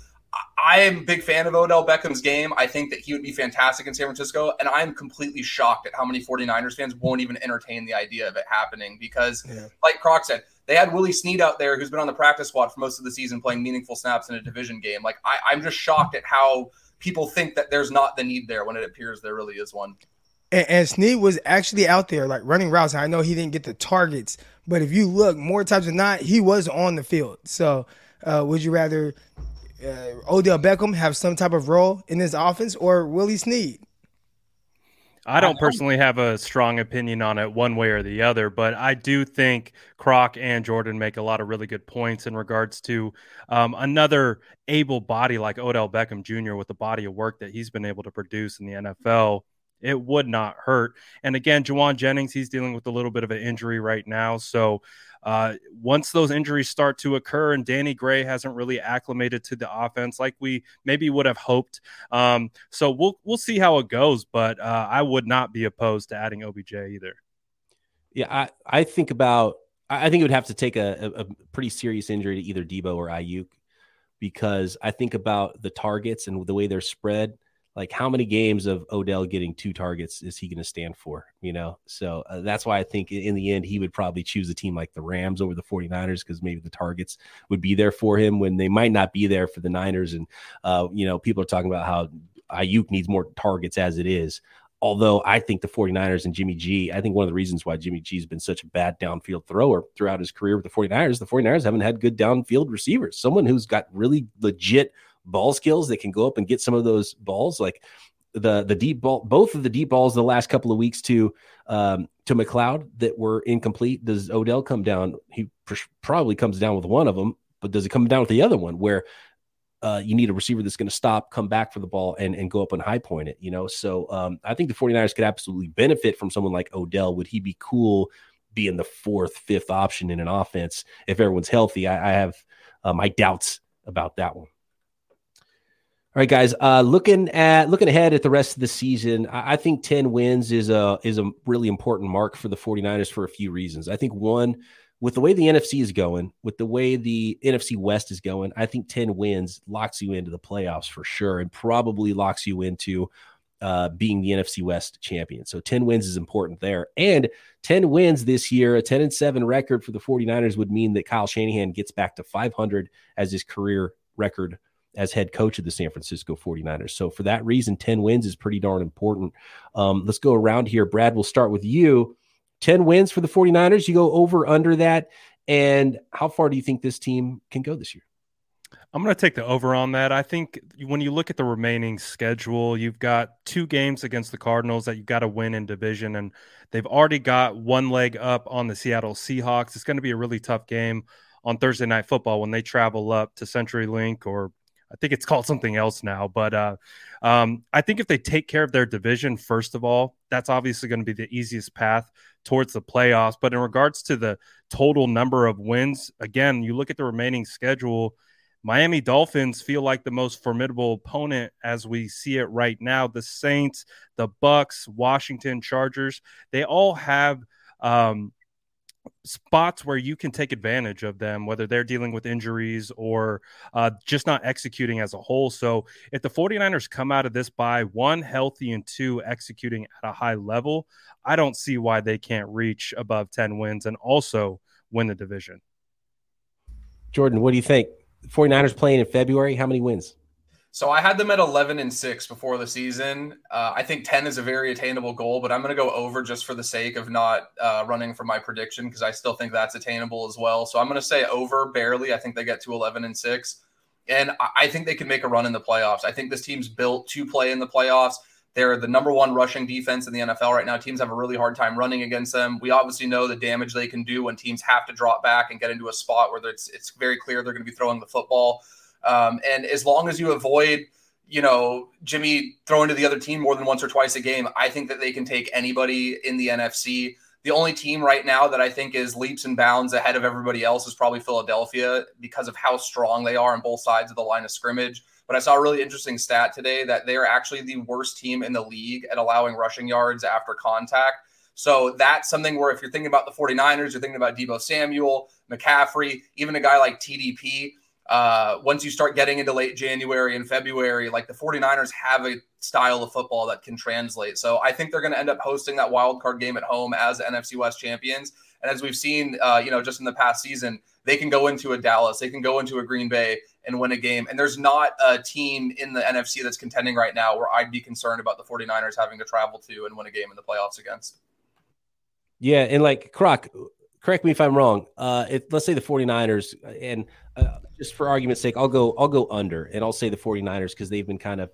[0.63, 2.53] I am a big fan of Odell Beckham's game.
[2.57, 4.53] I think that he would be fantastic in San Francisco.
[4.59, 8.35] And I'm completely shocked at how many 49ers fans won't even entertain the idea of
[8.35, 9.67] it happening because, yeah.
[9.83, 12.69] like Croc said, they had Willie Snead out there who's been on the practice squad
[12.69, 15.01] for most of the season playing meaningful snaps in a division game.
[15.01, 18.65] Like, I, I'm just shocked at how people think that there's not the need there
[18.65, 19.95] when it appears there really is one.
[20.51, 22.93] And, and Snead was actually out there, like running routes.
[22.93, 24.37] I know he didn't get the targets,
[24.67, 27.39] but if you look more times than not, he was on the field.
[27.45, 27.87] So,
[28.23, 29.15] uh, would you rather
[29.85, 33.79] uh, Odell Beckham have some type of role in this offense or Willie Snead?
[35.25, 38.73] I don't personally have a strong opinion on it one way or the other, but
[38.73, 42.81] I do think Croc and Jordan make a lot of really good points in regards
[42.81, 43.13] to
[43.47, 46.55] um, another able body like Odell Beckham Jr.
[46.55, 49.41] with the body of work that he's been able to produce in the NFL.
[49.81, 50.95] It would not hurt.
[51.21, 54.37] And again, Jauan Jennings, he's dealing with a little bit of an injury right now.
[54.37, 54.81] So
[55.23, 59.71] uh, once those injuries start to occur and Danny Gray hasn't really acclimated to the
[59.71, 61.81] offense like we maybe would have hoped.
[62.11, 66.09] Um, so we'll we'll see how it goes, but uh, I would not be opposed
[66.09, 67.15] to adding OBJ either.
[68.13, 69.55] Yeah, I, I think about
[69.89, 72.95] I think it would have to take a, a, pretty serious injury to either Deebo
[72.95, 73.47] or Aiyuk
[74.19, 77.37] because I think about the targets and the way they're spread
[77.75, 81.25] like how many games of Odell getting two targets is he going to stand for?
[81.41, 84.49] You know, so uh, that's why I think in the end he would probably choose
[84.49, 87.17] a team like the Rams over the 49ers because maybe the targets
[87.49, 90.13] would be there for him when they might not be there for the Niners.
[90.13, 90.27] And,
[90.63, 92.09] uh, you know, people are talking about how
[92.51, 94.41] Aiyuk needs more targets as it is.
[94.81, 97.75] Although I think the 49ers and Jimmy G, I think one of the reasons why
[97.75, 101.19] Jimmy G has been such a bad downfield thrower throughout his career with the 49ers,
[101.19, 103.19] the 49ers haven't had good downfield receivers.
[103.19, 104.91] Someone who's got really legit–
[105.31, 107.83] ball skills that can go up and get some of those balls like
[108.33, 111.33] the the deep ball both of the deep balls the last couple of weeks to
[111.67, 116.75] um to McCloud that were incomplete does Odell come down he pr- probably comes down
[116.75, 119.03] with one of them but does it come down with the other one where
[119.81, 122.35] uh, you need a receiver that's going to stop, come back for the ball, and,
[122.35, 123.67] and go up and high point it, you know?
[123.67, 127.15] So um, I think the 49ers could absolutely benefit from someone like Odell.
[127.15, 128.11] Would he be cool
[128.53, 131.87] being the fourth, fifth option in an offense if everyone's healthy?
[131.87, 132.35] I, I have
[132.83, 134.47] uh, my doubts about that one.
[136.19, 136.53] All right, guys.
[136.59, 140.11] Uh, looking at looking ahead at the rest of the season, I, I, think 10
[140.11, 143.87] wins is a is a really important mark for the 49ers for a few reasons.
[143.87, 144.57] I think one,
[144.99, 148.51] with the way the NFC is going, with the way the NFC West is going,
[148.57, 152.63] I think 10 wins locks you into the playoffs for sure and probably locks you
[152.63, 153.09] into
[153.61, 155.45] uh, being the NFC West champion.
[155.45, 156.87] So 10 wins is important there.
[156.97, 157.29] And
[157.63, 161.05] 10 wins this year, a 10 and 7 record for the 49ers would mean that
[161.05, 164.57] Kyle Shanahan gets back to 500 as his career record
[164.99, 166.91] as head coach of the San Francisco 49ers.
[166.91, 169.33] So for that reason, 10 wins is pretty darn important.
[169.73, 170.85] Um, let's go around here.
[170.85, 172.17] Brad, we'll start with you.
[172.59, 173.87] 10 wins for the 49ers.
[173.87, 175.07] You go over under that.
[175.47, 178.03] And how far do you think this team can go this year?
[178.93, 180.11] I'm going to take the over on that.
[180.11, 184.37] I think when you look at the remaining schedule, you've got two games against the
[184.37, 186.33] Cardinals that you've got to win in division, and
[186.71, 189.75] they've already got one leg up on the Seattle Seahawks.
[189.75, 191.03] It's going to be a really tough game
[191.45, 194.51] on Thursday Night Football when they travel up to CenturyLink, or
[194.91, 196.27] I think it's called something else now.
[196.27, 196.75] But uh,
[197.21, 200.89] um, I think if they take care of their division, first of all, that's obviously
[200.89, 202.09] going to be the easiest path
[202.45, 203.35] towards the playoffs.
[203.39, 204.37] But in regards to the
[204.69, 208.15] total number of wins, again, you look at the remaining schedule
[208.63, 213.07] Miami Dolphins feel like the most formidable opponent as we see it right now.
[213.07, 213.85] The Saints,
[214.17, 216.21] the Bucks, Washington Chargers,
[216.51, 217.41] they all have
[217.79, 218.33] um,
[219.23, 223.41] spots where you can take advantage of them, whether they're dealing with injuries or
[223.73, 225.49] uh, just not executing as a whole.
[225.49, 230.09] So if the 49ers come out of this by one healthy and two executing at
[230.09, 230.87] a high level,
[231.25, 234.59] I don't see why they can't reach above 10 wins and also
[234.91, 235.61] win the division.
[237.11, 237.89] Jordan, what do you think?
[238.27, 239.55] 49ers playing in February.
[239.55, 240.15] How many wins?
[240.71, 243.39] So I had them at 11 and 6 before the season.
[243.49, 246.21] Uh, I think 10 is a very attainable goal, but I'm going to go over
[246.21, 249.51] just for the sake of not uh, running from my prediction because I still think
[249.51, 250.67] that's attainable as well.
[250.67, 252.13] So I'm going to say over barely.
[252.13, 253.61] I think they get to 11 and 6.
[254.07, 256.03] And I think they can make a run in the playoffs.
[256.03, 258.15] I think this team's built to play in the playoffs.
[258.55, 260.77] They're the number one rushing defense in the NFL right now.
[260.77, 262.57] Teams have a really hard time running against them.
[262.59, 265.59] We obviously know the damage they can do when teams have to drop back and
[265.59, 268.07] get into a spot where it's it's very clear they're going to be throwing the
[268.07, 268.63] football.
[269.05, 270.85] Um, and as long as you avoid,
[271.27, 274.47] you know, Jimmy throwing to the other team more than once or twice a game,
[274.57, 277.15] I think that they can take anybody in the NFC.
[277.43, 280.63] The only team right now that I think is leaps and bounds ahead of everybody
[280.63, 284.23] else is probably Philadelphia because of how strong they are on both sides of the
[284.23, 285.03] line of scrimmage.
[285.27, 288.41] But I saw a really interesting stat today that they are actually the worst team
[288.41, 291.17] in the league at allowing rushing yards after contact.
[291.53, 295.29] So that's something where if you're thinking about the 49ers, you're thinking about Deebo Samuel,
[295.51, 297.73] McCaffrey, even a guy like TDP.
[298.09, 302.37] Uh, once you start getting into late January and February, like the 49ers have a
[302.59, 304.39] style of football that can translate.
[304.39, 306.95] So I think they're going to end up hosting that wild card game at home
[306.95, 308.33] as NFC West champions.
[308.63, 311.47] And as we've seen, uh, you know, just in the past season, they can go
[311.47, 314.25] into a Dallas, they can go into a Green Bay, and win a game.
[314.27, 317.79] And there's not a team in the NFC that's contending right now where I'd be
[317.79, 320.79] concerned about the 49ers having to travel to and win a game in the playoffs
[320.79, 321.19] against.
[322.39, 322.63] Yeah.
[322.63, 323.49] And like Croc,
[324.01, 324.87] correct me if I'm wrong.
[324.97, 329.27] Uh, let's say the 49ers, and uh, just for argument's sake, I'll go, I'll go
[329.31, 331.49] under and I'll say the 49ers because they've been kind of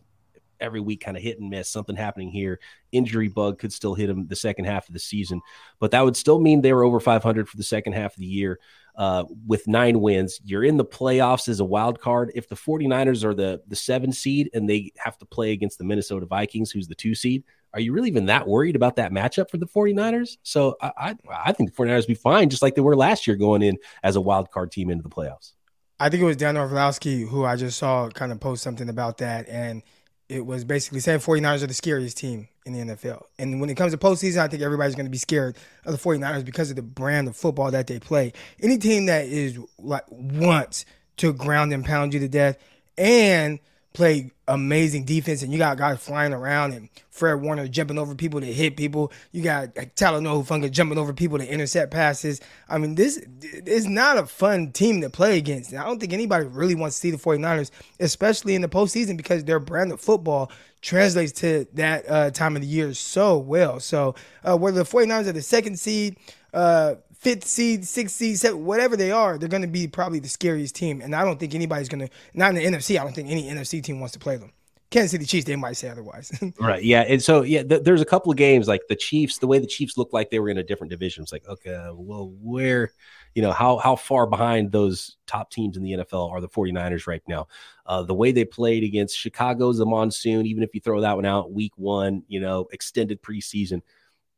[0.60, 2.62] every week kind of hit and miss something happening here
[2.94, 5.42] injury bug could still hit them the second half of the season
[5.80, 8.26] but that would still mean they were over 500 for the second half of the
[8.26, 8.58] year
[8.98, 10.40] uh, with nine wins.
[10.44, 12.32] You're in the playoffs as a wild card.
[12.36, 15.84] If the 49ers are the, the seven seed and they have to play against the
[15.84, 19.50] Minnesota Vikings, who's the two seed, are you really even that worried about that matchup
[19.50, 20.38] for the 49ers?
[20.44, 23.36] So I, I, I think the 49ers be fine, just like they were last year
[23.36, 25.52] going in as a wild card team into the playoffs.
[26.00, 29.20] I think it was Dan Orlovsky who I just saw kind of post something about
[29.20, 29.48] that.
[29.48, 29.84] And
[30.28, 33.24] it was basically saying 49ers are the scariest team in the NFL.
[33.38, 35.56] And when it comes to postseason, I think everybody's going to be scared
[35.86, 38.34] of the 49ers because of the brand of football that they play.
[38.62, 40.86] Any team that is like wants
[41.18, 42.58] to ground and pound you to death
[42.98, 43.60] and–
[43.96, 48.42] play amazing defense, and you got guys flying around and Fred Warner jumping over people
[48.42, 49.12] to hit people.
[49.32, 52.42] You got Talanoa Hufanga jumping over people to intercept passes.
[52.70, 55.74] I mean, this is not a fun team to play against.
[55.74, 59.46] I don't think anybody really wants to see the 49ers, especially in the postseason, because
[59.46, 63.80] their brand of football translates to that uh, time of the year so well.
[63.80, 66.18] So uh, whether the 49ers are the second seed,
[66.54, 70.30] uh, fifth seed, sixth seed, seventh, whatever they are, they're going to be probably the
[70.30, 71.02] scariest team.
[71.02, 73.44] And I don't think anybody's going to, not in the NFC, I don't think any
[73.44, 74.52] NFC team wants to play them.
[74.92, 76.32] Kansas City Chiefs, they might say otherwise.
[76.60, 76.84] right.
[76.84, 77.02] Yeah.
[77.02, 79.68] And so, yeah, th- there's a couple of games like the Chiefs, the way the
[79.68, 81.24] Chiefs looked like they were in a different division.
[81.24, 82.94] It's like, okay, well, where,
[83.34, 87.08] you know, how, how far behind those top teams in the NFL are the 49ers
[87.08, 87.48] right now?
[87.86, 91.26] Uh, the way they played against Chicago's the monsoon, even if you throw that one
[91.26, 93.82] out week one, you know, extended preseason,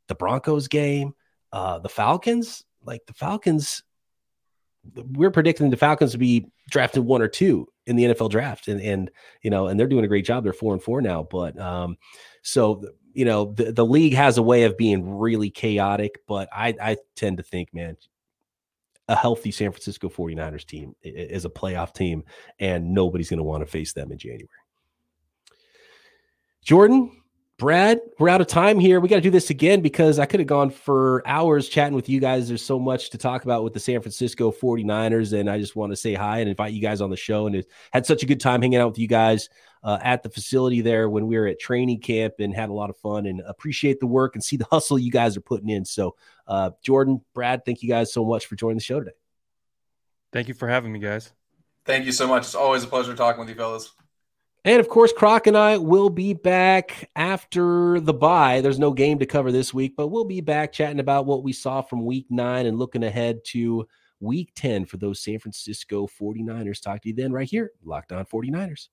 [0.08, 1.14] the Broncos game,
[1.52, 3.84] uh, the Falcons, like the Falcons,
[4.96, 8.82] we're predicting the Falcons to be drafted one or two in the NFL draft, and
[8.82, 9.12] and
[9.42, 10.44] you know, and they're doing a great job.
[10.44, 11.98] They're four and four now, but um,
[12.42, 12.84] so
[13.14, 16.98] you know, the the league has a way of being really chaotic, but I I
[17.16, 17.98] tend to think, man,
[19.08, 22.24] a healthy San Francisco 49ers team is a playoff team,
[22.60, 24.48] and nobody's going to want to face them in January.
[26.64, 27.22] Jordan,
[27.58, 29.00] Brad, we're out of time here.
[29.00, 32.08] We got to do this again because I could have gone for hours chatting with
[32.08, 32.48] you guys.
[32.48, 35.34] There's so much to talk about with the San Francisco 49ers.
[35.34, 37.48] And I just want to say hi and invite you guys on the show.
[37.48, 39.50] And it had such a good time hanging out with you guys
[39.82, 42.92] uh, at the facility there when we were at training camp and had a lot
[42.92, 45.84] of fun and appreciate the work and see the hustle you guys are putting in.
[45.84, 49.18] So, uh, Jordan, Brad, thank you guys so much for joining the show today.
[50.32, 51.32] Thank you for having me, guys.
[51.86, 52.44] Thank you so much.
[52.44, 53.94] It's always a pleasure talking with you, fellas.
[54.68, 58.60] And of course, Croc and I will be back after the bye.
[58.60, 61.54] There's no game to cover this week, but we'll be back chatting about what we
[61.54, 63.88] saw from week nine and looking ahead to
[64.20, 66.82] week 10 for those San Francisco 49ers.
[66.82, 68.90] Talk to you then right here, Locked On 49ers.